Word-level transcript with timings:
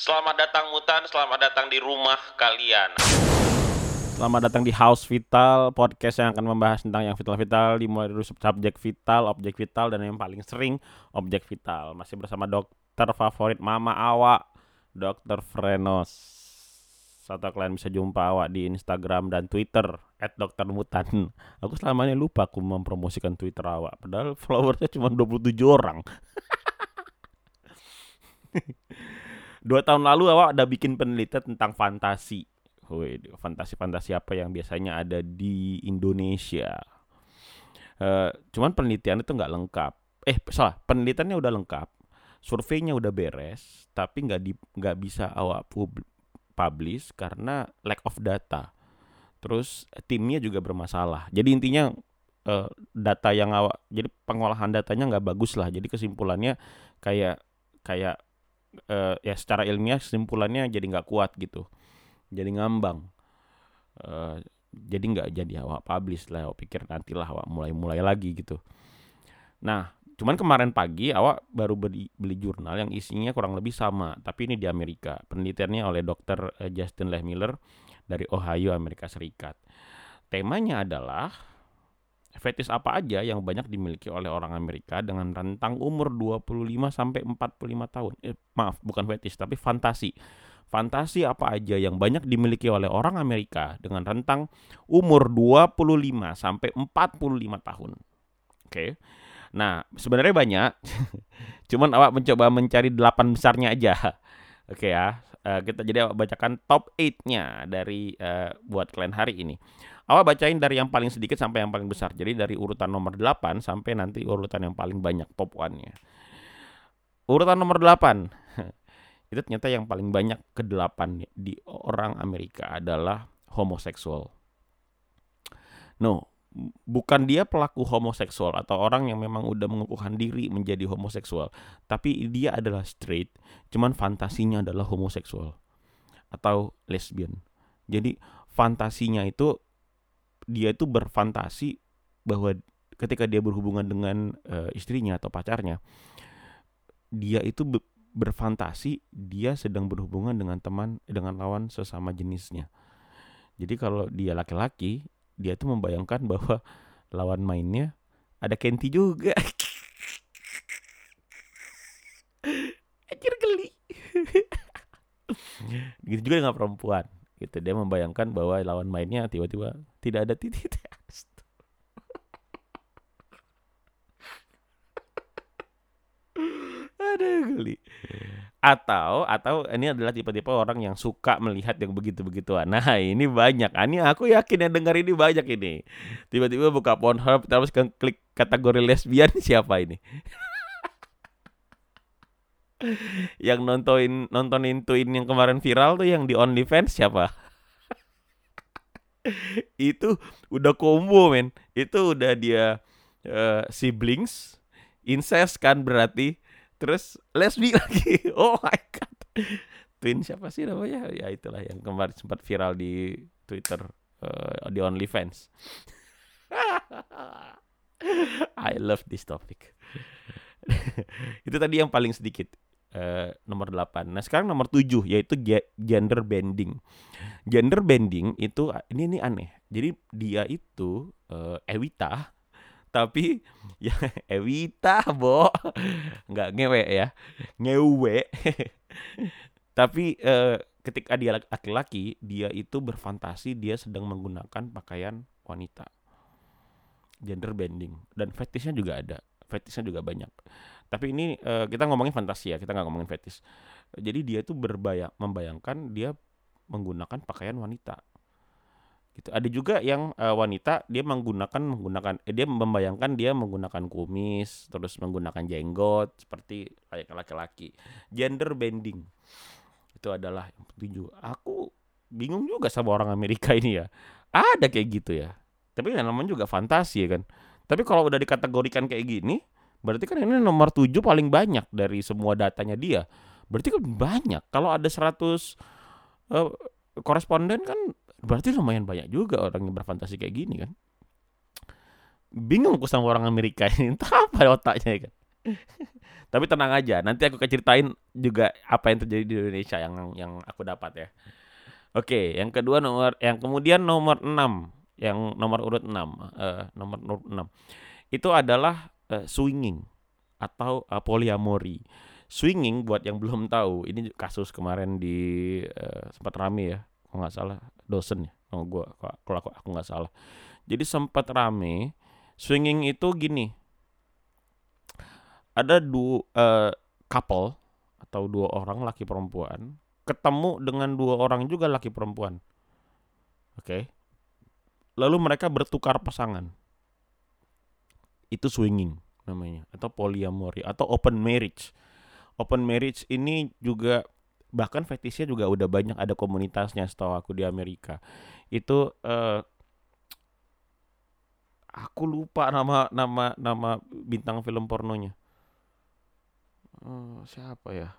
Selamat 0.00 0.32
datang 0.32 0.72
Mutan, 0.72 1.04
selamat 1.12 1.38
datang 1.44 1.68
di 1.68 1.76
rumah 1.76 2.16
kalian. 2.40 2.96
Selamat 4.16 4.48
datang 4.48 4.64
di 4.64 4.72
House 4.72 5.04
Vital, 5.04 5.76
podcast 5.76 6.24
yang 6.24 6.32
akan 6.32 6.56
membahas 6.56 6.80
tentang 6.88 7.04
yang 7.04 7.12
vital-vital, 7.20 7.76
dimulai 7.76 8.08
dari 8.08 8.24
subjek 8.24 8.80
vital, 8.80 9.28
objek 9.28 9.60
vital, 9.60 9.92
dan 9.92 10.00
yang 10.00 10.16
paling 10.16 10.40
sering 10.40 10.80
objek 11.12 11.44
vital. 11.44 11.92
Masih 11.92 12.16
bersama 12.16 12.48
dokter 12.48 13.12
favorit 13.12 13.60
Mama 13.60 13.92
Awa, 13.92 14.40
Dokter 14.96 15.44
Frenos. 15.44 16.08
Atau 17.28 17.52
kalian 17.52 17.76
bisa 17.76 17.92
jumpa 17.92 18.32
Awak 18.32 18.56
di 18.56 18.72
Instagram 18.72 19.28
dan 19.28 19.52
Twitter 19.52 19.84
at 20.16 20.32
Dokter 20.40 20.64
Mutan. 20.64 21.28
Aku 21.60 21.76
selama 21.76 22.08
ini 22.08 22.16
lupa 22.16 22.48
aku 22.48 22.64
mempromosikan 22.64 23.36
Twitter 23.36 23.68
Awak, 23.68 24.00
padahal 24.00 24.32
followersnya 24.32 24.96
cuma 24.96 25.12
27 25.12 25.60
orang. 25.68 26.00
Dua 29.60 29.84
tahun 29.84 30.08
lalu 30.08 30.32
Awak 30.32 30.56
udah 30.56 30.66
bikin 30.66 30.96
penelitian 30.96 31.54
tentang 31.54 31.76
fantasi. 31.76 32.48
Fantasi-fantasi 33.38 34.16
apa 34.16 34.34
yang 34.34 34.50
biasanya 34.50 35.04
ada 35.04 35.22
di 35.22 35.78
Indonesia. 35.86 36.74
Uh, 38.00 38.32
cuman 38.50 38.72
penelitian 38.72 39.20
itu 39.20 39.30
nggak 39.36 39.52
lengkap. 39.52 39.92
Eh, 40.24 40.40
salah, 40.48 40.76
penelitiannya 40.88 41.36
udah 41.36 41.52
lengkap, 41.52 41.88
surveinya 42.40 42.96
udah 42.96 43.12
beres, 43.12 43.88
tapi 43.92 44.24
nggak 44.24 44.40
di 44.40 44.52
nggak 44.56 44.96
bisa 45.00 45.28
awak 45.32 45.68
pub, 45.68 45.92
publish 46.56 47.12
karena 47.12 47.68
lack 47.84 48.00
of 48.08 48.16
data. 48.20 48.72
Terus 49.40 49.84
timnya 50.08 50.40
juga 50.40 50.60
bermasalah. 50.60 51.28
Jadi 51.32 51.48
intinya 51.52 51.92
uh, 52.48 52.68
data 52.92 53.30
yang 53.32 53.52
awak, 53.52 53.80
jadi 53.92 54.08
pengolahan 54.24 54.72
datanya 54.72 55.16
nggak 55.16 55.24
bagus 55.36 55.56
lah. 55.56 55.68
Jadi 55.68 55.88
kesimpulannya 55.88 56.56
kayak 57.00 57.40
kayak 57.84 58.20
uh, 58.90 59.16
ya 59.20 59.34
secara 59.34 59.66
ilmiah 59.66 59.98
kesimpulannya 59.98 60.70
jadi 60.70 60.86
nggak 60.86 61.06
kuat 61.06 61.34
gitu. 61.36 61.66
Jadi 62.30 62.50
ngambang. 62.54 63.06
Uh, 64.00 64.38
jadi 64.70 65.02
nggak 65.02 65.28
jadi 65.34 65.66
awak 65.66 65.82
publish 65.82 66.30
lah 66.30 66.46
awak 66.46 66.62
pikir 66.62 66.86
nantilah 66.86 67.26
awak 67.26 67.46
mulai 67.50 67.74
mulai 67.74 67.98
lagi 67.98 68.30
gitu. 68.38 68.62
Nah 69.66 69.90
cuman 70.14 70.36
kemarin 70.36 70.70
pagi 70.70 71.10
awak 71.10 71.48
baru 71.48 71.74
beli 71.74 72.06
beli 72.12 72.36
jurnal 72.36 72.76
yang 72.76 72.90
isinya 72.92 73.32
kurang 73.32 73.56
lebih 73.56 73.74
sama 73.74 74.14
tapi 74.22 74.46
ini 74.46 74.54
di 74.54 74.70
Amerika. 74.70 75.18
Penelitiannya 75.26 75.82
oleh 75.82 76.02
dokter 76.06 76.38
eh, 76.62 76.70
Justin 76.70 77.10
Lehmiller 77.10 77.50
dari 78.06 78.26
Ohio 78.30 78.70
Amerika 78.70 79.10
Serikat. 79.10 79.58
Temanya 80.30 80.86
adalah 80.86 81.49
fetis 82.38 82.70
apa 82.70 83.02
aja 83.02 83.24
yang 83.26 83.42
banyak 83.42 83.66
dimiliki 83.66 84.06
oleh 84.06 84.30
orang 84.30 84.54
Amerika 84.54 85.02
dengan 85.02 85.34
rentang 85.34 85.80
umur 85.82 86.14
25 86.14 86.94
sampai 86.94 87.26
45 87.26 87.90
tahun. 87.90 88.12
Eh, 88.22 88.38
maaf, 88.54 88.78
bukan 88.84 89.08
fetis 89.10 89.34
tapi 89.34 89.58
fantasi 89.58 90.14
fantasi 90.70 91.26
apa 91.26 91.58
aja 91.58 91.74
yang 91.74 91.98
banyak 91.98 92.22
dimiliki 92.22 92.70
oleh 92.70 92.86
orang 92.86 93.18
Amerika 93.18 93.74
dengan 93.82 94.06
rentang 94.06 94.46
umur 94.86 95.26
25 95.26 96.38
sampai 96.38 96.70
45 96.70 97.58
tahun. 97.58 97.90
Oke. 97.98 98.70
Okay. 98.70 98.90
Nah, 99.50 99.82
sebenarnya 99.98 100.30
banyak. 100.30 100.70
Cuman 101.70 101.90
awak 101.90 102.14
mencoba 102.14 102.46
mencari 102.54 102.94
delapan 102.94 103.34
besarnya 103.34 103.74
aja. 103.74 103.94
Oke 104.70 104.86
okay 104.86 104.90
ya. 104.94 105.26
Uh, 105.40 105.58
kita 105.64 105.82
jadi 105.82 106.06
awak 106.06 106.20
bacakan 106.20 106.60
top 106.68 106.92
8-nya 106.94 107.66
dari 107.66 108.14
uh, 108.22 108.54
buat 108.62 108.94
kalian 108.94 109.16
hari 109.16 109.42
ini. 109.42 109.58
Awak 110.10 110.24
bacain 110.26 110.58
dari 110.58 110.82
yang 110.82 110.90
paling 110.90 111.06
sedikit 111.06 111.38
sampai 111.38 111.62
yang 111.62 111.70
paling 111.70 111.86
besar. 111.86 112.10
Jadi 112.10 112.34
dari 112.34 112.58
urutan 112.58 112.90
nomor 112.90 113.14
8 113.14 113.62
sampai 113.62 113.94
nanti 113.94 114.26
urutan 114.26 114.66
yang 114.66 114.74
paling 114.74 114.98
banyak 114.98 115.30
top 115.38 115.54
1-nya. 115.54 115.94
Urutan 117.30 117.62
nomor 117.62 117.78
8 117.78 118.26
itu 119.30 119.38
ternyata 119.46 119.70
yang 119.70 119.86
paling 119.86 120.10
banyak 120.10 120.42
kedelapan 120.50 121.22
di 121.30 121.54
orang 121.62 122.18
Amerika 122.18 122.74
adalah 122.74 123.30
homoseksual. 123.54 124.34
No, 126.02 126.26
bukan 126.82 127.30
dia 127.30 127.46
pelaku 127.46 127.86
homoseksual 127.86 128.58
atau 128.58 128.82
orang 128.82 129.06
yang 129.06 129.22
memang 129.22 129.46
udah 129.46 129.70
mengukuhkan 129.70 130.18
diri 130.18 130.50
menjadi 130.50 130.90
homoseksual, 130.90 131.54
tapi 131.86 132.26
dia 132.26 132.58
adalah 132.58 132.82
straight, 132.82 133.30
cuman 133.70 133.94
fantasinya 133.94 134.66
adalah 134.66 134.82
homoseksual 134.90 135.54
atau 136.34 136.74
lesbian. 136.90 137.42
Jadi 137.86 138.18
fantasinya 138.50 139.22
itu 139.22 139.58
dia 140.46 140.72
itu 140.72 140.84
berfantasi 140.88 141.80
bahwa 142.24 142.54
ketika 143.00 143.24
dia 143.24 143.40
berhubungan 143.40 143.84
dengan 143.88 144.36
uh, 144.48 144.68
istrinya 144.76 145.16
atau 145.16 145.32
pacarnya, 145.32 145.80
dia 147.10 147.40
itu 147.40 147.64
berfantasi 148.10 149.00
dia 149.10 149.54
sedang 149.54 149.86
berhubungan 149.86 150.34
dengan 150.34 150.60
teman 150.60 151.00
dengan 151.08 151.38
lawan 151.38 151.72
sesama 151.72 152.12
jenisnya. 152.12 152.68
Jadi 153.60 153.76
kalau 153.76 154.08
dia 154.08 154.32
laki-laki, 154.32 155.04
dia 155.36 155.56
tuh 155.56 155.76
membayangkan 155.76 156.24
bahwa 156.24 156.64
lawan 157.12 157.44
mainnya 157.44 157.96
ada 158.40 158.56
Kenti 158.56 158.88
juga. 158.88 159.36
Anjir 163.12 163.34
geli. 163.36 163.68
gitu 166.08 166.20
juga 166.24 166.36
dengan 166.40 166.56
perempuan. 166.56 167.04
Gitu 167.40 167.56
dia 167.64 167.72
membayangkan 167.72 168.36
bahwa 168.36 168.60
lawan 168.60 168.92
mainnya 168.92 169.24
tiba-tiba 169.32 169.72
tidak 170.04 170.28
ada 170.28 170.36
titik. 170.36 170.68
Aduh 177.00 177.56
geli. 177.56 177.80
Atau 178.60 179.24
atau 179.24 179.64
ini 179.72 179.88
adalah 179.88 180.12
tipe-tipe 180.12 180.52
orang 180.52 180.84
yang 180.84 180.92
suka 180.92 181.40
melihat 181.40 181.80
yang 181.80 181.96
begitu-begituan. 181.96 182.68
Nah, 182.68 182.84
ini 183.00 183.24
banyak. 183.24 183.72
Ini 183.72 184.04
aku 184.04 184.28
yakin 184.28 184.68
yang 184.68 184.72
dengar 184.76 185.00
ini 185.00 185.16
banyak 185.16 185.48
ini. 185.48 185.80
Tiba-tiba 186.28 186.68
buka 186.68 186.92
Pornhub 186.92 187.48
terus 187.48 187.72
klik 187.72 188.20
kategori 188.36 188.84
lesbian 188.84 189.32
siapa 189.40 189.80
ini? 189.80 189.96
yang 193.48 193.64
nontonin 193.64 194.26
nontonin 194.32 194.82
Twin 194.84 195.12
yang 195.12 195.26
kemarin 195.28 195.60
viral 195.60 196.00
tuh 196.00 196.08
yang 196.08 196.24
di 196.24 196.34
OnlyFans 196.34 196.96
siapa? 196.96 197.32
itu 199.76 200.16
udah 200.48 200.72
combo 200.76 201.32
men. 201.32 201.52
Itu 201.76 202.16
udah 202.16 202.32
dia 202.36 202.80
uh, 203.28 203.62
siblings. 203.68 204.56
Incest 205.04 205.60
kan 205.60 205.84
berarti. 205.84 206.40
Terus 206.80 207.20
lesbi 207.36 207.72
lagi. 207.80 208.32
Oh 208.32 208.56
my 208.60 208.80
god. 208.92 209.16
Twin 210.00 210.24
siapa 210.24 210.48
sih 210.48 210.64
namanya? 210.64 211.12
Ya 211.12 211.28
itulah 211.28 211.60
yang 211.60 211.84
kemarin 211.84 212.16
sempat 212.16 212.40
viral 212.40 212.72
di 212.72 213.12
Twitter 213.44 213.84
uh, 214.24 214.68
di 214.72 214.80
OnlyFans. 214.80 215.52
I 218.56 218.80
love 218.80 219.04
this 219.04 219.28
topic. 219.28 219.76
Itu 221.44 221.60
tadi 221.60 221.84
yang 221.84 221.92
paling 221.92 222.16
sedikit 222.16 222.48
uh, 222.94 223.30
nomor 223.46 223.70
8 223.70 224.10
nah 224.10 224.22
sekarang 224.22 224.50
nomor 224.50 224.66
7 224.70 225.06
yaitu 225.06 225.34
gender 225.78 226.20
bending. 226.24 226.78
Gender 227.46 227.80
bending 227.82 228.34
itu 228.36 228.70
ini 228.90 229.02
ini 229.10 229.18
aneh. 229.22 229.50
Jadi 229.70 229.94
dia 230.14 230.42
itu 230.46 231.10
uh, 231.30 231.58
Ewita 231.66 232.34
tapi 232.94 233.42
ya 233.86 233.94
Ewita 234.26 235.06
bo. 235.14 235.50
Nggak 236.30 236.48
ngewe 236.56 236.82
ya. 236.86 237.06
Ngewe. 237.60 238.26
Tapi 239.70 240.18
eh, 240.18 240.58
ketika 240.82 241.14
dia 241.14 241.38
laki-laki 241.38 242.18
dia 242.18 242.50
itu 242.50 242.82
berfantasi 242.82 243.54
dia 243.56 243.78
sedang 243.78 244.10
menggunakan 244.10 244.68
pakaian 244.74 245.24
wanita. 245.46 245.86
Gender 247.22 247.54
bending. 247.54 247.94
Dan 248.12 248.34
fetishnya 248.34 248.74
juga 248.74 248.98
ada. 248.98 249.18
Fetishnya 249.46 249.86
juga 249.86 250.00
banyak 250.02 250.30
tapi 250.90 251.14
ini 251.14 251.38
eh, 251.38 251.64
kita 251.70 251.86
ngomongin 251.86 252.12
fantasi 252.12 252.52
ya 252.52 252.56
kita 252.58 252.74
nggak 252.74 252.86
ngomongin 252.86 253.08
fetish 253.08 253.40
jadi 253.96 254.20
dia 254.22 254.38
itu 254.42 254.54
berbayang 254.54 255.10
membayangkan 255.18 255.90
dia 255.90 256.14
menggunakan 256.70 257.18
pakaian 257.26 257.58
wanita. 257.58 257.98
Gitu. 259.18 259.28
Ada 259.34 259.48
juga 259.50 259.82
yang 259.82 260.14
uh, 260.14 260.38
wanita 260.38 260.86
dia 260.86 261.02
menggunakan 261.02 261.58
menggunakan 261.58 262.22
eh, 262.22 262.30
dia 262.30 262.46
membayangkan 262.46 263.10
dia 263.18 263.34
menggunakan 263.34 263.90
kumis 263.90 264.70
terus 264.70 264.94
menggunakan 265.02 265.42
jenggot 265.42 266.14
seperti 266.22 266.70
kayak 266.88 267.10
laki-laki. 267.10 267.74
Gender 268.14 268.54
bending. 268.54 269.02
Itu 269.98 270.14
adalah 270.14 270.46
yang 270.54 270.64
petunjuk. 270.70 271.10
Aku 271.18 271.74
bingung 272.06 272.46
juga 272.46 272.70
sama 272.70 272.94
orang 272.94 273.10
Amerika 273.10 273.50
ini 273.50 273.82
ya. 273.82 273.90
Ada 274.30 274.70
kayak 274.70 274.88
gitu 275.02 275.18
ya. 275.18 275.34
Tapi 275.74 275.90
yang 275.90 276.06
namanya 276.06 276.38
juga 276.38 276.46
fantasi 276.46 277.02
ya 277.02 277.18
kan. 277.18 277.26
Tapi 277.66 277.82
kalau 277.82 278.06
udah 278.06 278.18
dikategorikan 278.18 278.86
kayak 278.86 279.06
gini 279.10 279.42
berarti 279.80 280.04
kan 280.04 280.20
ini 280.20 280.40
nomor 280.40 280.72
tujuh 280.72 281.00
paling 281.00 281.32
banyak 281.32 281.64
dari 281.72 282.04
semua 282.04 282.36
datanya 282.36 282.76
dia. 282.76 283.08
Berarti 283.50 283.74
kan 283.74 283.82
banyak. 283.82 284.42
Kalau 284.54 284.70
ada 284.70 284.86
100 284.86 285.18
uh, 286.30 286.50
koresponden 287.02 287.60
kan 287.66 287.78
berarti 288.20 288.52
lumayan 288.52 288.84
banyak 288.84 289.08
juga 289.08 289.40
orang 289.40 289.64
yang 289.64 289.74
berfantasi 289.74 290.20
kayak 290.20 290.34
gini 290.34 290.54
kan. 290.62 290.70
Bingung 292.30 292.78
aku 292.78 292.86
sama 292.86 293.10
orang 293.10 293.26
Amerika 293.26 293.66
ini. 293.66 293.90
Entah 293.96 294.30
apa 294.30 294.46
otaknya 294.46 295.08
kan. 295.08 295.12
Tapi 296.30 296.46
tenang 296.46 296.70
aja, 296.70 297.02
nanti 297.02 297.26
aku 297.26 297.42
akan 297.42 297.50
ceritain 297.50 297.90
juga 298.14 298.54
apa 298.70 298.94
yang 298.94 299.02
terjadi 299.02 299.24
di 299.26 299.34
Indonesia 299.34 299.82
yang 299.82 300.14
yang 300.14 300.32
aku 300.46 300.62
dapat 300.62 300.92
ya. 300.94 301.08
Oke, 301.90 302.38
yang 302.38 302.54
kedua 302.54 302.78
nomor 302.78 303.18
yang 303.18 303.42
kemudian 303.42 303.82
nomor 303.82 304.22
6, 304.22 304.38
yang 305.02 305.34
nomor 305.34 305.58
urut 305.58 305.82
6, 305.82 305.90
uh, 305.90 306.70
nomor 306.78 306.98
urut 307.02 307.26
6. 307.26 308.14
Itu 308.14 308.30
adalah 308.30 308.94
uh, 309.10 309.26
swinging 309.26 309.84
atau 310.40 310.86
uh, 310.88 311.02
poliamori. 311.02 311.82
Swinging 312.30 312.86
buat 312.86 313.02
yang 313.02 313.18
belum 313.18 313.50
tahu, 313.50 313.90
ini 313.90 314.14
kasus 314.14 314.54
kemarin 314.54 315.02
di 315.02 315.60
uh, 315.66 316.06
sempat 316.14 316.38
rame 316.38 316.78
ya, 316.78 316.78
kalau 317.10 317.26
nggak 317.26 317.34
salah 317.34 317.58
dosen 317.90 318.30
ya, 318.30 318.32
kalau 318.48 318.64
gua 318.70 318.84
kalau 319.26 319.38
aku 319.42 319.50
aku 319.50 319.68
nggak 319.74 319.88
salah. 319.88 320.10
Jadi 320.70 320.84
sempat 320.86 321.26
rame. 321.34 321.92
Swinging 322.40 322.88
itu 322.88 323.12
gini, 323.20 323.52
ada 325.52 325.76
dua 325.76 326.24
uh, 326.32 326.72
couple 327.10 327.52
atau 328.00 328.24
dua 328.32 328.48
orang 328.48 328.80
laki 328.80 329.04
perempuan 329.04 329.76
ketemu 330.10 330.58
dengan 330.58 330.98
dua 330.98 331.22
orang 331.22 331.46
juga 331.46 331.70
laki 331.70 331.94
perempuan. 331.94 332.42
Oke. 333.54 333.62
Okay. 333.62 333.82
Lalu 334.98 335.22
mereka 335.22 335.46
bertukar 335.46 336.02
pasangan. 336.02 336.50
Itu 338.30 338.48
swinging 338.48 338.96
namanya 339.28 339.68
atau 339.74 339.92
polyamory 339.92 340.64
atau 340.64 340.86
open 340.88 341.18
marriage. 341.20 341.74
Open 342.40 342.64
marriage 342.64 343.04
ini 343.12 343.52
juga 343.60 344.06
bahkan 344.50 344.82
fetishnya 344.82 345.30
juga 345.30 345.46
udah 345.46 345.68
banyak 345.70 345.96
ada 345.98 346.16
komunitasnya 346.16 346.88
setahu 346.88 347.14
aku 347.14 347.36
di 347.36 347.44
Amerika. 347.44 348.00
Itu 348.48 348.96
uh, 349.04 349.44
aku 351.70 352.02
lupa 352.06 352.50
nama 352.50 352.90
nama 352.90 353.32
nama 353.38 353.78
bintang 353.86 354.42
film 354.42 354.66
pornonya 354.66 355.14
uh, 356.82 357.22
siapa 357.26 357.70
ya 357.74 357.90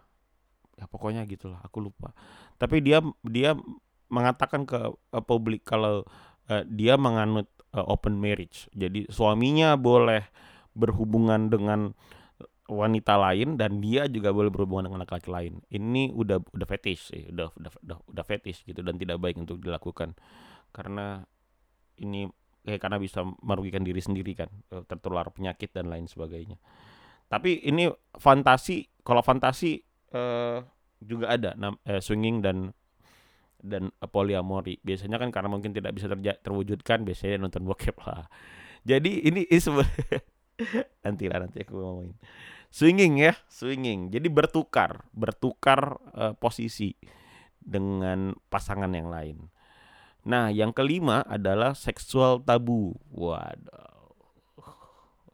ya 0.75 0.85
pokoknya 0.87 1.23
gitulah 1.27 1.61
aku 1.63 1.83
lupa 1.83 2.11
tapi 2.59 2.83
dia 2.83 2.99
dia 3.23 3.55
mengatakan 4.11 4.67
ke 4.67 4.79
uh, 4.91 5.23
publik 5.23 5.63
kalau 5.63 6.03
uh, 6.51 6.63
dia 6.67 6.99
menganut 6.99 7.47
uh, 7.75 7.85
open 7.87 8.19
marriage 8.19 8.71
jadi 8.75 9.07
suaminya 9.11 9.75
boleh 9.75 10.27
berhubungan 10.71 11.51
dengan 11.51 11.91
wanita 12.71 13.19
lain 13.19 13.59
dan 13.59 13.83
dia 13.83 14.07
juga 14.07 14.31
boleh 14.31 14.47
berhubungan 14.47 14.87
dengan 14.87 15.03
laki-laki 15.03 15.27
lain. 15.27 15.53
Ini 15.67 16.15
udah 16.15 16.39
udah 16.39 16.67
fetish 16.67 17.11
sih, 17.11 17.27
udah 17.27 17.51
udah 17.59 17.71
udah, 17.83 17.97
udah 18.07 18.23
fetish 18.23 18.63
gitu 18.63 18.79
dan 18.79 18.95
tidak 18.95 19.19
baik 19.19 19.35
untuk 19.35 19.59
dilakukan 19.59 20.15
karena 20.71 21.27
ini 21.99 22.31
kayak 22.63 22.79
karena 22.79 22.97
bisa 23.01 23.27
merugikan 23.43 23.83
diri 23.83 23.99
sendiri 23.99 24.31
kan, 24.39 24.47
tertular 24.87 25.27
penyakit 25.35 25.75
dan 25.75 25.91
lain 25.91 26.07
sebagainya. 26.07 26.55
Tapi 27.27 27.59
ini 27.67 27.91
fantasi, 28.15 28.87
kalau 29.03 29.19
fantasi 29.19 29.83
uh, 30.15 30.63
juga 31.03 31.35
ada 31.35 31.51
uh, 31.59 31.99
swinging 31.99 32.39
dan 32.39 32.71
dan 33.61 33.93
poliamori. 34.09 34.81
Biasanya 34.81 35.21
kan 35.21 35.29
karena 35.29 35.49
mungkin 35.49 35.71
tidak 35.71 35.95
bisa 35.95 36.09
terja 36.09 36.35
terwujudkan, 36.41 37.05
biasanya 37.05 37.41
nonton 37.41 37.63
bokep 37.65 37.97
lah. 38.03 38.27
Jadi 38.81 39.25
ini 39.25 39.45
is 39.47 39.69
nanti 41.05 41.25
lah 41.29 41.45
nanti 41.45 41.61
aku 41.61 41.73
ngomongin. 41.77 42.17
Swinging 42.71 43.13
ya, 43.19 43.33
swinging. 43.51 44.09
Jadi 44.09 44.27
bertukar, 44.31 45.05
bertukar 45.11 45.99
uh, 46.15 46.33
posisi 46.35 46.95
dengan 47.59 48.33
pasangan 48.49 48.89
yang 48.89 49.11
lain. 49.11 49.37
Nah, 50.25 50.53
yang 50.53 50.71
kelima 50.71 51.25
adalah 51.27 51.75
seksual 51.75 52.39
tabu. 52.41 52.95
Waduh. 53.11 54.13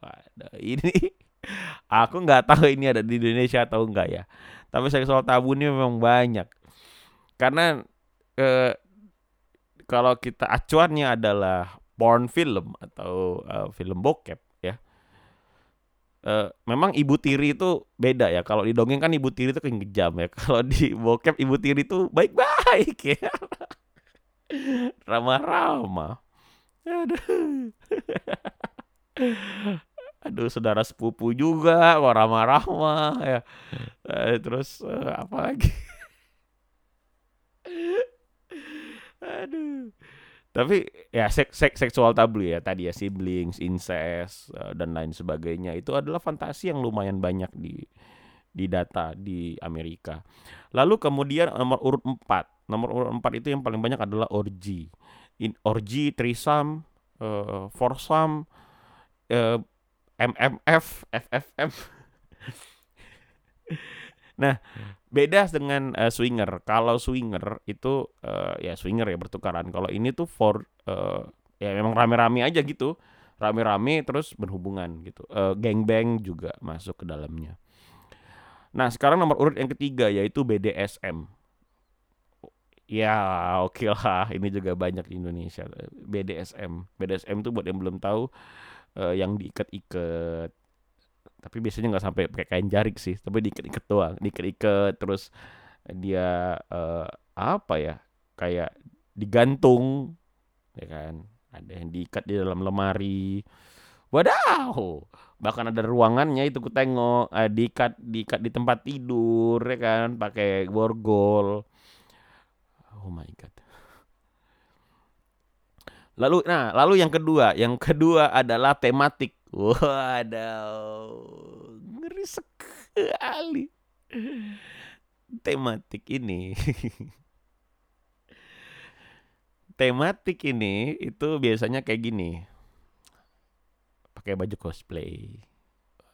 Waduh, 0.02 0.56
ini 0.58 0.92
Aku 2.04 2.24
nggak 2.24 2.48
tahu 2.48 2.68
ini 2.68 2.92
ada 2.92 3.02
di 3.04 3.20
Indonesia 3.20 3.64
atau 3.64 3.88
enggak 3.88 4.08
ya. 4.12 4.24
Tapi 4.68 4.92
seksual 4.92 5.24
tabu 5.24 5.56
ini 5.56 5.72
memang 5.72 6.00
banyak. 6.02 6.48
Karena 7.40 7.82
kalau 9.88 10.14
kita 10.20 10.46
acuannya 10.46 11.16
adalah 11.18 11.80
porn 11.98 12.30
film 12.30 12.78
atau 12.78 13.42
uh, 13.48 13.68
film 13.74 14.04
bokep 14.06 14.38
ya. 14.62 14.78
Uh, 16.28 16.52
memang 16.68 16.92
ibu 16.94 17.18
tiri 17.18 17.58
itu 17.58 17.88
beda 17.98 18.30
ya. 18.30 18.46
Kalau 18.46 18.68
di 18.68 18.76
dongeng 18.76 19.02
kan 19.02 19.10
ibu 19.16 19.34
tiri 19.34 19.56
itu 19.56 19.62
kejam 19.64 20.14
ya. 20.22 20.28
Kalau 20.38 20.62
di 20.62 20.94
bokep 20.94 21.40
ibu 21.42 21.56
tiri 21.58 21.82
itu 21.88 22.12
baik-baik 22.14 23.18
ya. 23.18 23.32
Ramah-ramah. 25.10 26.22
Aduh 26.88 27.76
aduh 30.28 30.52
saudara 30.52 30.84
sepupu 30.84 31.32
juga 31.32 31.96
kok 31.96 32.16
ramah-ramah 32.16 33.16
ya 33.24 33.40
eh, 34.12 34.38
terus 34.44 34.84
eh, 34.84 35.14
apa 35.14 35.38
lagi 35.52 35.72
aduh. 39.22 39.94
Tapi 40.58 40.90
ya 41.14 41.30
sek, 41.30 41.54
sek 41.54 41.78
seksual 41.78 42.18
tabu 42.18 42.42
ya 42.42 42.58
tadi 42.58 42.90
ya 42.90 42.94
siblings 42.96 43.62
incest 43.62 44.50
uh, 44.58 44.74
dan 44.74 44.98
lain 44.98 45.14
sebagainya 45.14 45.78
itu 45.78 45.94
adalah 45.94 46.18
fantasi 46.18 46.74
yang 46.74 46.82
lumayan 46.82 47.22
banyak 47.22 47.54
di 47.54 47.78
di 48.50 48.66
data 48.66 49.14
di 49.14 49.54
Amerika. 49.62 50.26
Lalu 50.74 50.98
kemudian 50.98 51.54
nomor 51.54 51.78
urut 51.86 52.02
4 52.02 52.74
nomor 52.74 52.90
urut 52.90 53.14
4 53.22 53.38
itu 53.38 53.54
yang 53.54 53.62
paling 53.62 53.78
banyak 53.78 54.02
adalah 54.02 54.26
orgy. 54.34 54.90
In, 55.38 55.54
orgy 55.62 56.10
trisam 56.10 56.82
uh, 57.22 57.70
foursome 57.70 58.50
uh, 59.30 59.62
MMF, 60.18 61.06
FFM. 61.14 61.70
nah, 64.38 64.62
beda 65.10 65.50
dengan 65.50 65.96
uh, 65.98 66.12
swinger. 66.12 66.62
Kalau 66.68 67.00
swinger 67.02 67.62
itu 67.66 68.08
uh, 68.24 68.56
ya 68.62 68.78
swinger 68.78 69.08
ya 69.08 69.18
bertukaran. 69.18 69.70
Kalau 69.72 69.88
ini 69.92 70.12
tuh 70.12 70.28
for 70.28 70.68
uh, 70.88 71.26
ya 71.58 71.74
memang 71.74 71.96
rame-rame 71.96 72.44
aja 72.44 72.62
gitu. 72.62 72.96
Rame-rame 73.38 74.02
terus 74.02 74.34
berhubungan 74.34 75.06
gitu. 75.06 75.22
Uh, 75.30 75.54
bang 75.58 76.18
juga 76.22 76.58
masuk 76.62 77.02
ke 77.02 77.06
dalamnya. 77.06 77.58
Nah, 78.74 78.94
sekarang 78.94 79.22
nomor 79.22 79.38
urut 79.42 79.56
yang 79.58 79.70
ketiga 79.72 80.10
yaitu 80.10 80.46
BDSM. 80.46 81.30
Ya, 82.88 83.20
oke 83.68 83.84
okay 83.84 83.90
lah. 83.92 84.32
Ini 84.32 84.48
juga 84.48 84.72
banyak 84.74 85.12
di 85.12 85.20
Indonesia. 85.20 85.68
BDSM. 85.92 86.88
BDSM 86.96 87.44
tuh 87.44 87.52
buat 87.52 87.68
yang 87.68 87.78
belum 87.84 88.00
tahu 88.00 88.32
uh, 88.98 89.14
yang 89.14 89.36
diikat-ikat 89.36 90.52
tapi 91.38 91.58
biasanya 91.62 91.96
nggak 91.96 92.06
sampai 92.06 92.24
pakai 92.30 92.48
kain 92.50 92.68
jarik 92.68 92.98
sih 92.98 93.16
tapi 93.18 93.44
diikat-ikat 93.46 93.84
doang. 93.86 94.16
Diikat-ikat 94.18 94.98
terus 94.98 95.30
dia 95.88 96.58
uh, 96.74 97.08
apa 97.38 97.76
ya 97.80 97.96
kayak 98.36 98.74
digantung 99.14 100.18
ya 100.78 100.86
kan? 100.90 101.14
Ada 101.54 101.72
yang 101.82 101.90
diikat 101.90 102.24
di 102.28 102.36
dalam 102.38 102.62
lemari. 102.62 103.42
Wadaw! 104.08 105.04
Bahkan 105.38 105.76
ada 105.76 105.82
ruangannya 105.84 106.48
itu 106.48 106.64
ku 106.64 106.72
tengok 106.72 107.30
uh, 107.30 107.50
diikat 107.52 108.00
diikat 108.00 108.40
di 108.42 108.50
tempat 108.50 108.88
tidur 108.88 109.62
ya 109.62 109.78
kan? 109.78 110.18
Pakai 110.18 110.66
borgol. 110.70 111.66
Oh 112.98 113.10
my 113.14 113.30
god. 113.38 113.54
Lalu 116.18 116.42
nah, 116.50 116.74
lalu 116.74 116.98
yang 116.98 117.14
kedua, 117.14 117.54
yang 117.54 117.78
kedua 117.78 118.34
adalah 118.34 118.74
tematik. 118.74 119.38
Waduh, 119.54 121.14
ngeri 122.18 122.26
sekali. 122.26 123.66
Tematik 125.46 126.04
ini. 126.10 126.58
tematik 129.78 130.42
ini 130.50 130.98
itu 130.98 131.38
biasanya 131.38 131.86
kayak 131.86 132.02
gini. 132.02 132.42
Pakai 134.18 134.34
baju 134.34 134.56
cosplay. 134.58 135.38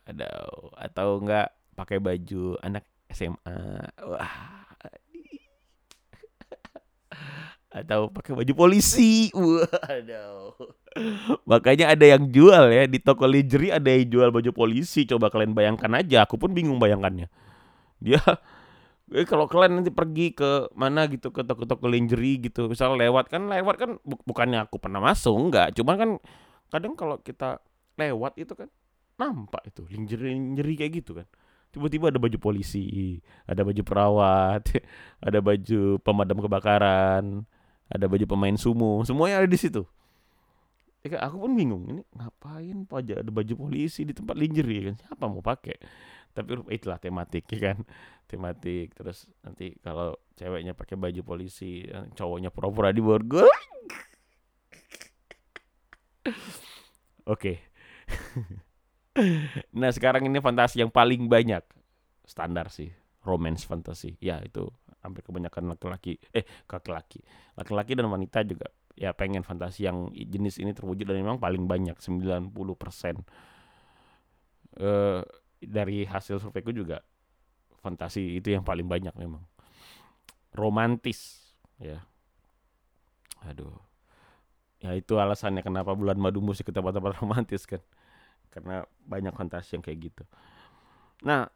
Ada 0.03 0.27
atau 0.75 1.23
enggak 1.23 1.55
pakai 1.79 2.03
baju 2.03 2.59
anak 2.59 2.83
SMA. 3.07 3.87
Wah, 4.03 4.67
atau 7.73 8.13
pakai 8.13 8.37
baju 8.37 8.53
polisi. 8.53 9.27
Waduh. 9.35 10.53
Makanya 11.49 11.97
ada 11.97 12.05
yang 12.05 12.29
jual 12.29 12.69
ya 12.69 12.85
di 12.85 13.01
toko 13.01 13.25
lingerie 13.25 13.73
ada 13.73 13.89
yang 13.89 14.05
jual 14.13 14.29
baju 14.29 14.53
polisi. 14.53 15.09
Coba 15.09 15.33
kalian 15.33 15.57
bayangkan 15.57 15.89
aja, 15.97 16.29
aku 16.29 16.37
pun 16.37 16.53
bingung 16.53 16.77
bayangkannya. 16.77 17.27
Dia 17.97 18.21
eh, 19.09 19.25
kalau 19.25 19.49
kalian 19.49 19.81
nanti 19.81 19.89
pergi 19.89 20.37
ke 20.37 20.69
mana 20.77 21.09
gitu 21.09 21.33
ke 21.33 21.41
toko-toko 21.41 21.89
lingerie 21.89 22.37
gitu, 22.45 22.69
misal 22.69 22.93
lewat 22.93 23.33
kan 23.33 23.49
lewat 23.49 23.75
kan 23.81 23.89
bu 24.05 24.21
bukannya 24.21 24.69
aku 24.69 24.77
pernah 24.77 25.01
masuk 25.01 25.33
enggak, 25.33 25.73
cuman 25.73 25.95
kan 25.97 26.09
kadang 26.69 26.93
kalau 26.93 27.17
kita 27.21 27.57
lewat 27.97 28.37
itu 28.41 28.53
kan 28.57 28.69
nampak 29.17 29.61
itu 29.69 29.85
lingerie 29.93 30.33
lingerie 30.33 30.77
kayak 30.77 30.93
gitu 31.03 31.11
kan 31.21 31.27
tiba-tiba 31.73 32.13
ada 32.13 32.21
baju 32.21 32.37
polisi, 32.37 33.17
ada 33.49 33.65
baju 33.65 33.81
perawat, 33.81 34.61
ada 35.25 35.41
baju 35.41 35.97
pemadam 36.05 36.37
kebakaran, 36.37 37.49
ada 37.93 38.09
baju 38.09 38.25
pemain 38.25 38.57
sumo, 38.57 39.05
semuanya 39.05 39.45
ada 39.45 39.49
di 39.49 39.59
situ. 39.61 39.85
Ya, 41.05 41.19
aku 41.19 41.45
pun 41.45 41.51
bingung, 41.53 41.83
ini 41.91 42.01
ngapain 42.15 42.87
aja 42.87 43.19
ada 43.19 43.27
baju 43.27 43.53
polisi 43.67 44.07
di 44.07 44.15
tempat 44.15 44.39
lingerie 44.39 44.87
kan? 44.87 44.95
Siapa 44.97 45.27
mau 45.27 45.43
pakai? 45.43 45.77
tapi 46.33 46.49
huruf 46.57 46.67
E 46.73 46.81
itulah 46.81 46.97
tematik 46.97 47.45
ya 47.53 47.71
kan? 47.71 47.77
Tematik 48.25 48.97
terus 48.97 49.29
nanti 49.45 49.77
kalau 49.85 50.17
ceweknya 50.33 50.73
pakai 50.73 50.97
baju 50.97 51.21
polisi 51.21 51.85
eh, 51.85 52.09
cowoknya 52.17 52.49
pura-pura 52.49 52.89
di 52.89 52.99
borgol 52.99 53.47
oke. 57.29 57.53
Nah 59.77 59.93
sekarang 59.93 60.25
ini 60.25 60.41
fantasi 60.41 60.81
yang 60.81 60.89
paling 60.89 61.29
banyak. 61.29 61.61
Standar 62.25 62.73
sih 62.73 62.89
romance 63.21 63.61
fantasi. 63.61 64.17
Ya 64.17 64.41
itu 64.41 64.73
hampir 65.03 65.21
kebanyakan 65.21 65.75
laki-laki 65.75 66.15
eh 66.31 66.47
laki-laki 66.71 67.19
laki-laki 67.59 67.91
dan 67.93 68.07
wanita 68.07 68.41
juga 68.47 68.71
ya 68.95 69.11
pengen 69.11 69.43
fantasi 69.43 69.85
yang 69.85 70.09
jenis 70.15 70.63
ini 70.63 70.71
terwujud 70.71 71.03
dan 71.05 71.19
memang 71.19 71.37
paling 71.37 71.67
banyak 71.67 71.99
90% 71.99 72.55
eh 74.79 75.21
dari 75.63 76.03
hasil 76.03 76.43
surveiku 76.43 76.75
juga 76.75 77.03
fantasi 77.83 78.39
itu 78.39 78.55
yang 78.55 78.63
paling 78.63 78.87
banyak 78.87 79.11
memang. 79.19 79.43
Romantis 80.55 81.51
ya. 81.79 82.03
Aduh. 83.43 83.75
Ya 84.79 84.95
itu 84.95 85.15
alasannya 85.15 85.63
kenapa 85.63 85.95
bulan 85.95 86.19
madu 86.19 86.39
musik 86.39 86.71
ke 86.71 86.73
tempat-tempat 86.75 87.11
romantis 87.23 87.67
kan. 87.67 87.83
Karena 88.51 88.87
banyak 89.03 89.35
fantasi 89.35 89.75
yang 89.79 89.83
kayak 89.83 89.99
gitu. 90.11 90.23
Nah 91.27 91.51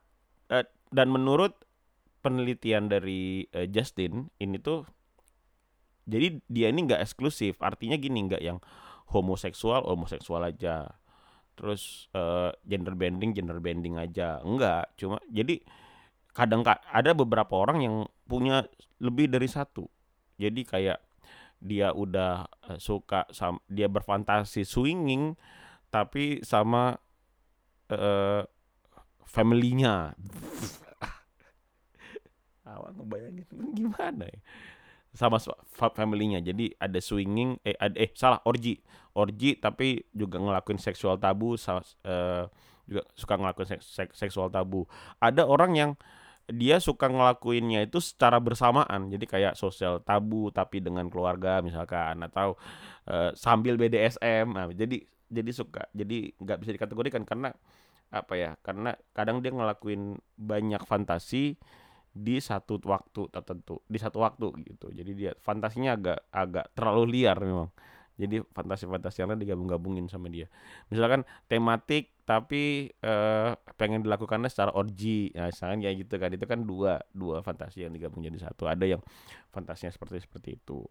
eh, 0.52 0.68
dan 0.92 1.08
menurut 1.12 1.56
penelitian 2.28 2.92
dari 2.92 3.48
eh, 3.56 3.72
Justin 3.72 4.28
ini 4.44 4.60
tuh 4.60 4.84
jadi 6.08 6.40
dia 6.52 6.68
ini 6.72 6.88
nggak 6.88 7.04
eksklusif. 7.04 7.60
Artinya 7.64 7.96
gini 7.96 8.28
nggak 8.28 8.44
yang 8.44 8.60
homoseksual 9.16 9.88
homoseksual 9.88 10.44
aja. 10.44 10.92
Terus 11.56 12.12
eh, 12.12 12.52
gender 12.68 13.00
bending 13.00 13.32
gender 13.32 13.64
bending 13.64 13.96
aja. 13.96 14.44
Enggak 14.44 14.92
cuma 15.00 15.24
jadi 15.32 15.64
kadang 16.36 16.68
ka- 16.68 16.84
ada 16.92 17.16
beberapa 17.16 17.56
orang 17.56 17.80
yang 17.80 17.96
punya 18.28 18.68
lebih 19.00 19.32
dari 19.32 19.48
satu. 19.48 19.88
Jadi 20.36 20.68
kayak 20.68 21.00
dia 21.64 21.96
udah 21.96 22.46
eh, 22.72 22.80
suka 22.80 23.24
sam 23.32 23.64
dia 23.72 23.88
berfantasi 23.88 24.68
swinging 24.68 25.40
tapi 25.88 26.44
sama 26.44 27.00
eh 27.88 28.44
family-nya 29.28 30.16
ngebayangin. 32.98 33.46
Gimana 33.78 34.26
ya? 34.28 34.40
Sama 35.16 35.42
family-nya. 35.74 36.40
Jadi 36.46 36.74
ada 36.78 37.00
swinging 37.02 37.58
eh 37.66 37.74
ada, 37.80 37.96
eh 37.98 38.12
salah 38.14 38.42
orgi 38.46 38.78
orgi 39.18 39.58
tapi 39.58 40.06
juga 40.14 40.38
ngelakuin 40.38 40.78
seksual 40.78 41.18
tabu 41.18 41.58
sa- 41.58 41.82
eh, 42.06 42.46
juga 42.86 43.02
suka 43.18 43.34
ngelakuin 43.40 43.68
seks, 43.78 43.86
seks- 43.90 44.18
seksual 44.18 44.54
tabu. 44.54 44.86
Ada 45.18 45.44
orang 45.50 45.74
yang 45.74 45.92
dia 46.48 46.80
suka 46.80 47.12
ngelakuinnya 47.12 47.84
itu 47.90 48.00
secara 48.00 48.40
bersamaan. 48.40 49.12
Jadi 49.12 49.26
kayak 49.28 49.54
sosial 49.60 50.00
tabu 50.06 50.48
tapi 50.54 50.80
dengan 50.80 51.10
keluarga 51.12 51.60
misalkan 51.66 52.22
atau 52.24 52.56
eh, 53.10 53.32
sambil 53.36 53.76
BDSM 53.80 54.54
nah, 54.54 54.68
jadi 54.72 55.02
jadi 55.28 55.52
suka 55.52 55.88
jadi 55.92 56.32
nggak 56.40 56.58
bisa 56.64 56.72
dikategorikan 56.76 57.24
karena 57.28 57.52
apa 58.08 58.34
ya 58.40 58.52
karena 58.64 58.96
kadang 59.12 59.44
dia 59.44 59.52
ngelakuin 59.52 60.16
banyak 60.40 60.80
fantasi 60.88 61.60
di 62.18 62.42
satu 62.42 62.82
waktu 62.82 63.30
tertentu 63.30 63.86
di 63.86 64.02
satu 64.02 64.26
waktu 64.26 64.50
gitu. 64.66 64.90
Jadi 64.90 65.12
dia 65.14 65.32
fantasinya 65.38 65.94
agak 65.94 66.20
agak 66.34 66.66
terlalu 66.74 67.22
liar 67.22 67.38
memang. 67.38 67.70
Jadi 68.18 68.42
fantasi-fantasi 68.42 69.22
yang 69.22 69.30
lain 69.30 69.42
digabung-gabungin 69.46 70.10
sama 70.10 70.26
dia. 70.34 70.50
Misalkan 70.90 71.22
tematik 71.46 72.18
tapi 72.26 72.90
eh, 72.90 73.52
pengen 73.78 74.02
dilakukannya 74.02 74.50
secara 74.50 74.74
orgi 74.74 75.30
nah 75.38 75.54
misalkan 75.54 75.86
kayak 75.86 75.96
gitu 76.02 76.16
kan. 76.18 76.30
Itu 76.34 76.46
kan 76.50 76.60
dua 76.66 76.98
dua 77.14 77.46
fantasi 77.46 77.86
yang 77.86 77.94
digabung 77.94 78.26
jadi 78.26 78.42
satu. 78.42 78.66
Ada 78.66 78.98
yang 78.98 79.02
fantasinya 79.54 79.94
seperti 79.94 80.26
seperti 80.26 80.58
itu. 80.58 80.82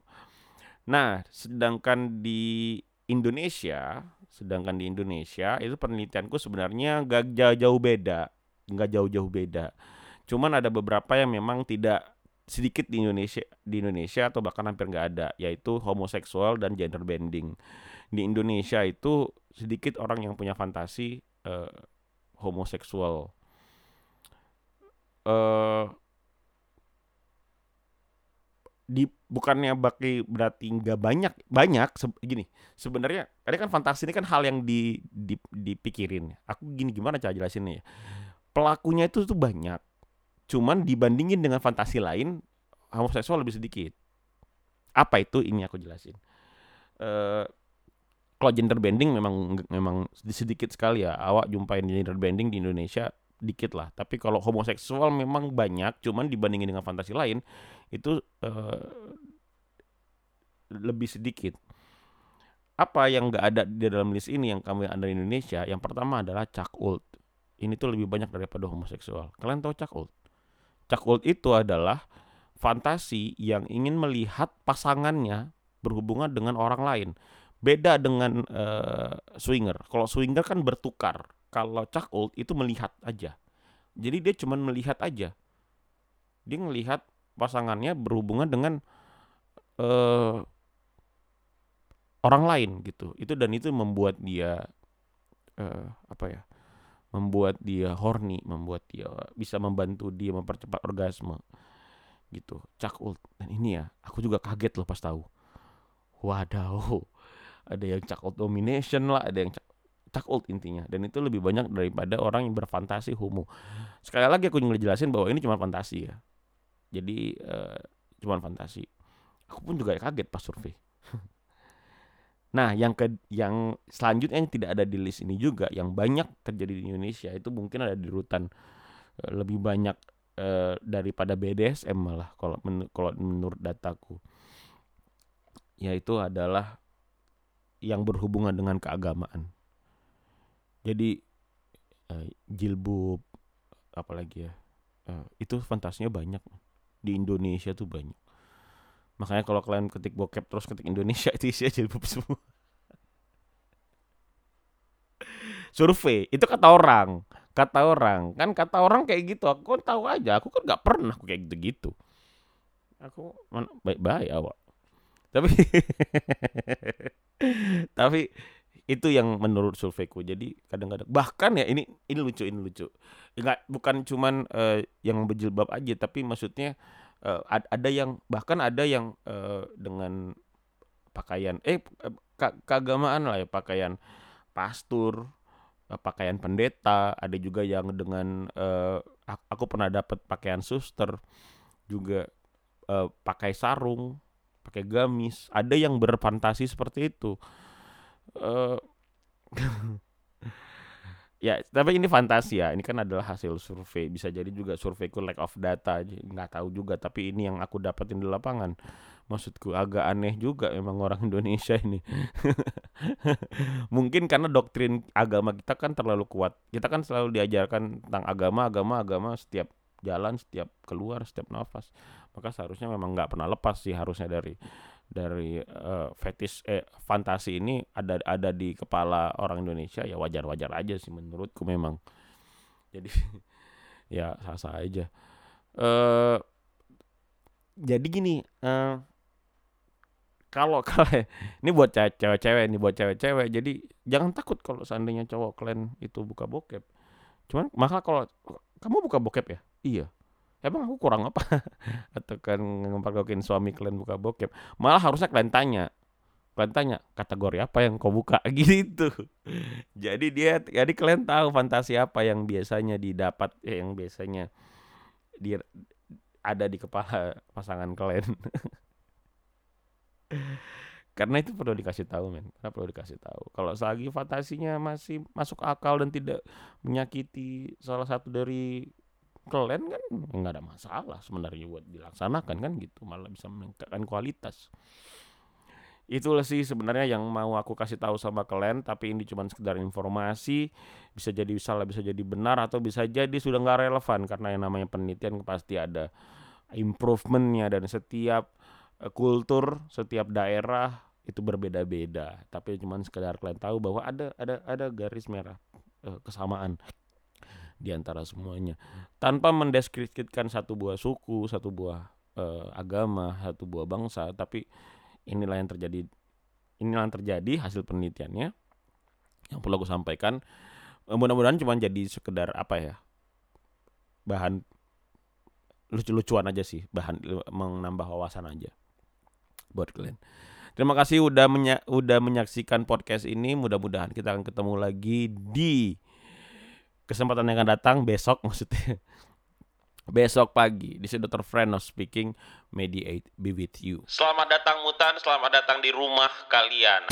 Nah 0.87 1.26
sedangkan 1.35 2.23
di 2.23 2.78
Indonesia 3.11 4.06
sedangkan 4.30 4.78
di 4.78 4.87
Indonesia 4.87 5.56
itu 5.59 5.75
penelitianku 5.80 6.37
sebenarnya 6.38 7.02
gak 7.02 7.35
jauh-jauh 7.35 7.80
beda. 7.83 8.30
Nggak 8.66 8.99
jauh-jauh 8.99 9.30
beda 9.30 9.75
Cuman 10.26 10.59
ada 10.59 10.68
beberapa 10.71 11.14
yang 11.14 11.30
memang 11.35 11.62
tidak 11.66 12.02
sedikit 12.47 12.87
di 12.87 13.02
Indonesia 13.02 13.42
di 13.66 13.83
Indonesia 13.83 14.30
atau 14.30 14.38
bahkan 14.38 14.62
hampir 14.71 14.87
nggak 14.87 15.06
ada 15.14 15.28
yaitu 15.38 15.78
homoseksual 15.83 16.59
dan 16.62 16.78
gender 16.78 17.02
bending. 17.02 17.54
Di 18.11 18.23
Indonesia 18.23 18.83
itu 18.87 19.30
sedikit 19.50 19.99
orang 19.99 20.26
yang 20.26 20.35
punya 20.38 20.54
fantasi 20.54 21.23
eh, 21.47 21.73
homoseksual. 22.38 23.30
Eh 25.26 25.87
di 28.87 29.02
bukannya 29.26 29.75
baki 29.75 30.23
berarti 30.30 30.71
nggak 30.71 30.99
banyak 31.02 31.33
banyak 31.50 31.90
se- 31.99 32.23
gini 32.23 32.47
sebenarnya 32.78 33.26
tadi 33.42 33.59
kan 33.59 33.66
fantasi 33.66 34.06
ini 34.06 34.14
kan 34.14 34.23
hal 34.30 34.47
yang 34.47 34.62
di, 34.62 35.02
di 35.11 35.35
dipikirin 35.50 36.30
aku 36.47 36.62
gini 36.78 36.95
gimana 36.95 37.18
cara 37.18 37.35
jelasinnya 37.35 37.83
ya 37.83 37.85
pelakunya 38.54 39.11
itu 39.11 39.26
tuh 39.26 39.35
banyak 39.35 39.83
Cuman 40.47 40.87
dibandingin 40.87 41.43
dengan 41.43 41.59
fantasi 41.59 41.99
lain, 41.99 42.38
homoseksual 42.95 43.43
lebih 43.43 43.59
sedikit. 43.59 43.93
Apa 44.95 45.23
itu? 45.23 45.43
Ini 45.43 45.67
aku 45.67 45.76
jelasin. 45.79 46.17
Eh 47.03 47.45
kalau 48.37 48.53
gender 48.53 48.76
bending 48.76 49.17
memang 49.17 49.57
memang 49.73 49.97
sedikit 50.12 50.69
sekali 50.69 51.09
ya. 51.09 51.17
Awak 51.17 51.49
jumpain 51.49 51.85
gender 51.85 52.17
bending 52.17 52.53
di 52.53 52.61
Indonesia 52.61 53.09
dikit 53.41 53.73
lah. 53.76 53.88
Tapi 53.97 54.21
kalau 54.21 54.41
homoseksual 54.41 55.12
memang 55.12 55.53
banyak, 55.53 56.00
cuman 56.05 56.29
dibandingin 56.29 56.69
dengan 56.69 56.85
fantasi 56.85 57.17
lain 57.17 57.41
itu 57.88 58.21
eh, 58.45 58.81
lebih 60.73 61.09
sedikit. 61.09 61.57
Apa 62.76 63.09
yang 63.09 63.33
nggak 63.33 63.45
ada 63.45 63.62
di 63.65 63.88
dalam 63.88 64.12
list 64.12 64.29
ini 64.29 64.53
yang 64.53 64.61
kami 64.61 64.85
ada 64.85 65.00
di 65.00 65.17
Indonesia? 65.17 65.65
Yang 65.65 65.81
pertama 65.81 66.21
adalah 66.21 66.45
cakult. 66.45 67.00
Ini 67.57 67.73
tuh 67.81 67.97
lebih 67.97 68.05
banyak 68.05 68.29
daripada 68.29 68.69
homoseksual. 68.69 69.33
Kalian 69.41 69.65
tahu 69.65 69.73
cakult? 69.73 70.12
Cakult 70.87 71.26
itu 71.26 71.50
adalah 71.50 72.07
fantasi 72.57 73.35
yang 73.37 73.66
ingin 73.66 73.99
melihat 73.99 74.55
pasangannya 74.64 75.50
berhubungan 75.83 76.31
dengan 76.33 76.55
orang 76.55 76.83
lain. 76.83 77.09
Beda 77.62 77.99
dengan 77.99 78.47
eh, 78.47 79.14
swinger. 79.38 79.76
Kalau 79.90 80.07
swinger 80.07 80.43
kan 80.47 80.62
bertukar. 80.62 81.31
Kalau 81.50 81.87
cakult 81.88 82.35
itu 82.38 82.52
melihat 82.52 82.93
aja. 83.02 83.38
Jadi 83.97 84.19
dia 84.21 84.35
cuma 84.37 84.55
melihat 84.61 84.99
aja. 85.00 85.33
Dia 86.47 86.59
melihat 86.61 87.02
pasangannya 87.35 87.97
berhubungan 87.97 88.47
dengan 88.47 88.78
eh, 89.81 90.37
orang 92.23 92.45
lain 92.45 92.71
gitu. 92.83 93.14
Itu 93.19 93.35
dan 93.35 93.55
itu 93.55 93.71
membuat 93.71 94.19
dia 94.19 94.66
eh, 95.59 95.87
apa 96.11 96.25
ya? 96.31 96.43
Membuat 97.17 97.57
dia 97.65 97.97
horny, 97.97 98.45
membuat 98.45 98.85
dia 98.93 99.09
bisa 99.33 99.57
membantu 99.57 100.13
dia 100.13 100.37
mempercepat 100.37 100.85
orgasme 100.85 101.41
gitu. 102.29 102.61
Cakult 102.77 103.17
dan 103.41 103.49
ini 103.49 103.81
ya, 103.81 103.89
aku 104.05 104.21
juga 104.21 104.37
kaget 104.37 104.77
loh 104.77 104.85
pas 104.85 105.01
tahu. 105.01 105.25
Wadaw, 106.21 107.01
ada 107.73 107.85
yang 107.85 108.05
cakult 108.05 108.37
domination 108.37 109.09
lah, 109.09 109.25
ada 109.25 109.41
yang 109.41 109.53
cak 109.53 109.65
cakult 110.13 110.49
intinya 110.49 110.89
dan 110.89 111.05
itu 111.05 111.21
lebih 111.21 111.45
banyak 111.45 111.69
daripada 111.69 112.17
orang 112.17 112.49
yang 112.49 112.57
berfantasi 112.57 113.13
homo. 113.17 113.45
Sekali 114.01 114.25
lagi 114.25 114.49
aku 114.49 114.61
ngejelasin 114.61 115.13
bahwa 115.13 115.29
ini 115.29 115.41
cuma 115.41 115.61
fantasi 115.61 116.09
ya. 116.09 116.15
Jadi 116.93 117.37
eh, 117.37 117.81
cuma 118.21 118.41
fantasi. 118.41 118.85
Aku 119.53 119.61
pun 119.63 119.77
juga 119.77 119.97
kaget 119.97 120.29
pas 120.29 120.41
survei. 120.41 120.73
Nah, 122.55 122.73
yang 122.73 122.95
ke 122.95 123.11
yang 123.29 123.75
selanjutnya 123.91 124.38
yang 124.38 124.50
tidak 124.53 124.71
ada 124.79 124.85
di 124.87 124.99
list 125.00 125.21
ini 125.26 125.35
juga 125.37 125.67
yang 125.75 125.93
banyak 125.93 126.47
terjadi 126.47 126.73
di 126.73 126.83
Indonesia 126.88 127.31
itu 127.35 127.49
mungkin 127.50 127.85
ada 127.85 127.97
di 127.99 128.07
rutan 128.07 128.47
eh, 129.21 129.33
lebih 129.35 129.59
banyak 129.59 129.97
eh, 130.38 130.75
daripada 130.81 131.35
BDSM 131.35 131.97
malah 131.97 132.31
kalau 132.38 132.57
men 132.62 132.87
kalau 132.95 133.12
menurut 133.17 133.59
dataku. 133.59 134.17
Yaitu 135.76 136.17
adalah 136.17 136.81
yang 137.85 138.07
berhubungan 138.07 138.57
dengan 138.57 138.81
keagamaan. 138.81 139.53
Jadi 140.87 141.19
eh, 142.15 142.29
jilbab 142.47 143.21
apalagi 143.97 144.49
ya. 144.49 144.53
eh, 145.11 145.26
itu 145.43 145.59
fantasinya 145.61 146.09
banyak 146.09 146.41
di 147.03 147.12
Indonesia 147.15 147.75
tuh 147.76 147.87
banyak. 147.87 148.25
Makanya 149.17 149.43
kalau 149.49 149.65
kalian 149.65 149.89
ketik 149.89 150.13
bokep 150.13 150.45
terus 150.49 150.69
ketik 150.69 150.85
Indonesia 150.85 151.33
itu 151.37 151.49
isinya 151.49 151.73
jilbab 151.73 152.05
semua. 152.05 152.37
Survei 155.77 156.25
itu 156.33 156.45
kata 156.49 156.73
orang, 156.73 157.21
kata 157.53 157.85
orang 157.85 158.33
kan 158.33 158.57
kata 158.57 158.81
orang 158.81 159.05
kayak 159.05 159.37
gitu. 159.37 159.45
Aku 159.49 159.77
kan 159.77 159.83
tahu 159.85 160.09
aja, 160.09 160.41
aku 160.41 160.49
kan 160.49 160.65
nggak 160.65 160.83
pernah 160.85 161.13
aku 161.13 161.29
kayak 161.29 161.49
gitu-gitu. 161.49 161.93
Aku 163.01 163.37
baik-baik 163.85 164.33
awak. 164.33 164.57
Tapi 165.37 165.53
tapi 167.99 168.33
itu 168.87 169.11
yang 169.11 169.43
menurut 169.43 169.75
surveiku 169.75 170.23
jadi 170.23 170.55
kadang-kadang 170.71 171.11
bahkan 171.11 171.59
ya 171.59 171.67
ini 171.67 171.83
ini 172.07 172.21
lucu 172.23 172.47
ini 172.47 172.55
lucu 172.55 172.87
nggak 173.35 173.67
bukan 173.67 174.07
cuman 174.07 174.47
uh, 174.55 174.79
yang 175.03 175.27
berjilbab 175.27 175.67
aja 175.75 175.99
tapi 175.99 176.23
maksudnya 176.23 176.79
uh, 177.26 177.42
ada 177.50 177.90
yang 177.90 178.23
bahkan 178.30 178.62
ada 178.62 178.87
yang 178.87 179.18
uh, 179.26 179.66
dengan 179.75 180.33
pakaian 181.11 181.59
eh 181.66 181.83
keagamaan 182.38 183.26
lah 183.26 183.42
ya 183.42 183.49
pakaian 183.49 183.99
pastur 184.54 185.33
pakaian 185.87 186.37
pendeta 186.38 187.14
ada 187.14 187.37
juga 187.38 187.62
yang 187.62 187.95
dengan 187.95 188.50
uh, 188.54 189.00
aku 189.26 189.64
pernah 189.66 189.90
dapat 189.90 190.18
pakaian 190.26 190.62
suster 190.62 191.18
juga 191.87 192.26
uh, 192.90 193.09
pakai 193.23 193.54
sarung 193.54 194.18
pakai 194.66 194.83
gamis 194.83 195.47
ada 195.54 195.78
yang 195.78 196.02
berfantasi 196.02 196.66
seperti 196.66 197.14
itu. 197.14 197.38
Uh, 198.35 198.83
ya 201.47 201.55
tapi 201.71 201.95
ini 201.95 202.11
fantasi 202.11 202.59
ya. 202.59 202.75
Ini 202.75 202.83
kan 202.83 203.07
adalah 203.07 203.31
hasil 203.31 203.55
survei. 203.62 204.11
Bisa 204.11 204.35
jadi 204.35 204.50
juga 204.50 204.75
surveiku 204.75 205.23
lack 205.23 205.38
of 205.38 205.55
data. 205.55 206.03
Nggak 206.03 206.59
tahu 206.59 206.75
juga. 206.75 206.99
Tapi 206.99 207.31
ini 207.31 207.47
yang 207.47 207.62
aku 207.62 207.79
dapetin 207.79 208.19
di 208.19 208.26
lapangan. 208.26 208.75
Maksudku 209.26 209.75
agak 209.75 210.07
aneh 210.07 210.35
juga 210.38 210.71
memang 210.75 210.99
orang 210.99 211.21
Indonesia 211.31 211.79
ini. 211.79 212.03
Mungkin 213.95 214.26
karena 214.26 214.50
doktrin 214.50 215.07
agama 215.15 215.55
kita 215.55 215.79
kan 215.79 215.95
terlalu 215.95 216.26
kuat. 216.26 216.59
Kita 216.75 216.91
kan 216.91 217.07
selalu 217.07 217.38
diajarkan 217.38 218.03
tentang 218.03 218.25
agama 218.26 218.67
agama 218.67 218.95
agama. 218.99 219.31
Setiap 219.38 219.71
jalan 220.03 220.38
setiap 220.38 220.69
keluar 220.83 221.23
setiap 221.23 221.49
nafas. 221.55 221.95
Maka 222.37 222.53
seharusnya 222.53 222.91
memang 222.91 223.17
nggak 223.17 223.33
pernah 223.33 223.49
lepas 223.49 223.81
sih 223.81 223.97
harusnya 223.97 224.29
dari 224.29 224.53
dari 225.07 225.63
uh, 225.63 226.11
fetis 226.19 226.61
eh 226.67 226.83
fantasi 227.07 227.63
ini 227.63 227.81
ada 227.95 228.19
ada 228.27 228.51
di 228.51 228.75
kepala 228.75 229.33
orang 229.39 229.63
Indonesia 229.63 230.03
ya 230.03 230.19
wajar-wajar 230.19 230.71
aja 230.75 230.99
sih 230.99 231.15
menurutku 231.15 231.63
memang. 231.63 231.97
Jadi 232.91 233.11
ya 234.17 234.35
sah-sah 234.43 234.83
aja. 234.83 235.07
Uh, 235.77 236.41
jadi 237.77 238.07
gini 238.09 238.41
uh, 238.65 239.01
kalau 240.49 240.81
kalau 240.89 241.09
ini 241.61 241.71
buat 241.71 241.93
cewek-cewek 241.93 242.65
ini 242.67 242.77
buat 242.81 242.97
cewek-cewek 242.97 243.53
jadi 243.53 243.73
jangan 244.09 244.33
takut 244.33 244.57
kalau 244.65 244.83
seandainya 244.89 245.29
cowok 245.29 245.57
kalian 245.57 245.95
itu 246.03 246.25
buka 246.27 246.49
bokep. 246.51 246.83
Cuman 247.47 247.71
maka 247.79 248.03
kalau 248.03 248.27
kamu 248.83 249.07
buka 249.07 249.19
bokep 249.23 249.47
ya? 249.55 249.61
Iya 249.87 250.07
emang 250.65 250.89
aku 250.89 250.97
kurang 251.01 251.29
apa? 251.29 251.43
Atau 252.17 252.41
kan 252.41 252.61
ngempagokin 252.61 253.43
suami 253.45 253.73
kalian 253.77 254.01
buka 254.01 254.17
bokep. 254.17 254.51
Malah 254.81 255.01
harusnya 255.03 255.29
kalian 255.29 255.53
tanya. 255.53 255.85
Kalian 256.57 256.73
tanya 256.73 256.99
kategori 257.13 257.59
apa 257.61 257.79
yang 257.85 258.01
kau 258.01 258.13
buka? 258.13 258.41
Gitu. 258.53 259.13
Jadi 259.93 260.27
dia 260.33 260.61
jadi 260.65 260.93
kalian 260.93 261.29
tahu 261.29 261.53
fantasi 261.53 262.01
apa 262.01 262.25
yang 262.25 262.49
biasanya 262.49 262.97
didapat 262.97 263.53
eh, 263.61 263.81
yang 263.81 263.93
biasanya 263.93 264.49
di 265.37 265.57
ada 266.47 266.65
di 266.71 266.79
kepala 266.81 267.37
pasangan 267.53 267.93
kalian. 267.93 268.33
Karena 271.17 271.41
itu 271.41 271.57
perlu 271.57 271.73
dikasih 271.73 272.05
tahu 272.05 272.29
men. 272.29 272.53
Karena 272.61 272.71
perlu 272.71 272.87
dikasih 272.93 273.17
tahu. 273.17 273.49
Kalau 273.57 273.73
selagi 273.73 274.13
fantasinya 274.13 274.77
masih 274.77 275.25
masuk 275.33 275.65
akal 275.65 275.97
dan 275.97 276.13
tidak 276.13 276.45
menyakiti 276.85 277.73
salah 277.81 278.05
satu 278.05 278.29
dari 278.29 278.85
kalian 279.47 279.87
kan 279.87 280.03
nggak 280.11 280.53
ada 280.59 280.62
masalah 280.62 281.19
sebenarnya 281.23 281.67
buat 281.71 281.87
dilaksanakan 281.87 282.57
kan 282.59 282.73
gitu 282.83 283.07
malah 283.07 283.31
bisa 283.31 283.47
meningkatkan 283.47 284.03
kualitas. 284.03 284.71
Itulah 286.07 286.47
sih 286.47 286.62
sebenarnya 286.62 287.19
yang 287.19 287.26
mau 287.26 287.59
aku 287.59 287.75
kasih 287.75 287.99
tahu 287.99 288.15
sama 288.15 288.47
kalian 288.47 288.87
tapi 288.87 289.11
ini 289.11 289.26
cuma 289.26 289.43
sekedar 289.50 289.75
informasi. 289.75 290.71
Bisa 291.11 291.35
jadi 291.35 291.50
salah 291.59 291.83
bisa 291.83 291.99
jadi 291.99 292.23
benar 292.23 292.62
atau 292.62 292.79
bisa 292.79 293.03
jadi 293.07 293.35
sudah 293.35 293.59
nggak 293.59 293.91
relevan 293.91 294.21
karena 294.31 294.55
yang 294.55 294.62
namanya 294.71 294.87
penelitian 294.87 295.43
pasti 295.43 295.75
ada 295.75 296.15
improvementnya 296.75 297.71
dan 297.71 297.91
setiap 297.91 298.55
uh, 299.03 299.11
kultur 299.11 299.83
setiap 299.91 300.31
daerah 300.31 301.11
itu 301.26 301.43
berbeda-beda. 301.43 302.47
Tapi 302.54 302.78
cuma 302.78 303.02
sekedar 303.02 303.35
kalian 303.43 303.59
tahu 303.59 303.82
bahwa 303.82 304.06
ada 304.06 304.30
ada 304.39 304.63
ada 304.63 304.87
garis 304.95 305.26
merah 305.26 305.59
uh, 306.06 306.23
kesamaan 306.23 306.78
di 307.76 307.93
antara 307.93 308.25
semuanya. 308.25 308.75
Tanpa 309.21 309.52
mendeskripsikan 309.52 310.49
satu 310.49 310.75
buah 310.76 310.97
suku, 310.97 311.49
satu 311.49 311.69
buah 311.73 312.08
uh, 312.36 312.73
agama, 312.73 313.36
satu 313.45 313.69
buah 313.69 313.84
bangsa, 313.84 314.32
tapi 314.32 314.65
inilah 315.28 315.60
yang 315.60 315.69
terjadi 315.69 316.00
inilah 316.80 317.08
yang 317.08 317.15
terjadi 317.15 317.52
hasil 317.60 317.84
penelitiannya. 317.84 318.52
Yang 319.52 319.60
perlu 319.62 319.78
aku 319.78 319.86
sampaikan 319.86 320.43
mudah-mudahan 321.06 321.54
cuma 321.62 321.78
jadi 321.78 322.10
sekedar 322.10 322.50
apa 322.50 322.82
ya 322.82 322.95
bahan 324.26 324.67
lucu-lucuan 325.95 326.50
aja 326.50 326.67
sih 326.67 326.82
bahan 326.91 327.23
menambah 327.47 328.10
wawasan 328.10 328.50
aja 328.50 328.75
buat 329.71 329.95
kalian. 329.95 330.19
Terima 330.75 330.93
kasih 330.93 331.25
udah 331.25 331.47
menya 331.49 331.80
udah 331.89 332.19
menyaksikan 332.21 332.84
podcast 332.84 333.25
ini. 333.25 333.54
Mudah-mudahan 333.54 334.12
kita 334.12 334.34
akan 334.34 334.45
ketemu 334.45 334.75
lagi 334.76 335.30
di 335.30 335.97
kesempatan 337.06 337.47
yang 337.47 337.62
akan 337.62 337.71
datang 337.78 337.97
besok 338.02 338.42
maksudnya 338.47 338.99
besok 340.06 340.54
pagi 340.54 340.99
di 340.99 341.06
sini. 341.06 341.26
Friend 341.26 341.75
of 341.75 341.82
Speaking 341.82 342.34
Mediate 342.75 343.30
be 343.38 343.50
with 343.54 343.78
you. 343.82 344.02
Selamat 344.06 344.50
datang 344.50 344.82
mutan, 344.86 345.19
selamat 345.19 345.50
datang 345.62 345.78
di 345.82 345.90
rumah 345.90 346.30
kalian. 346.50 347.06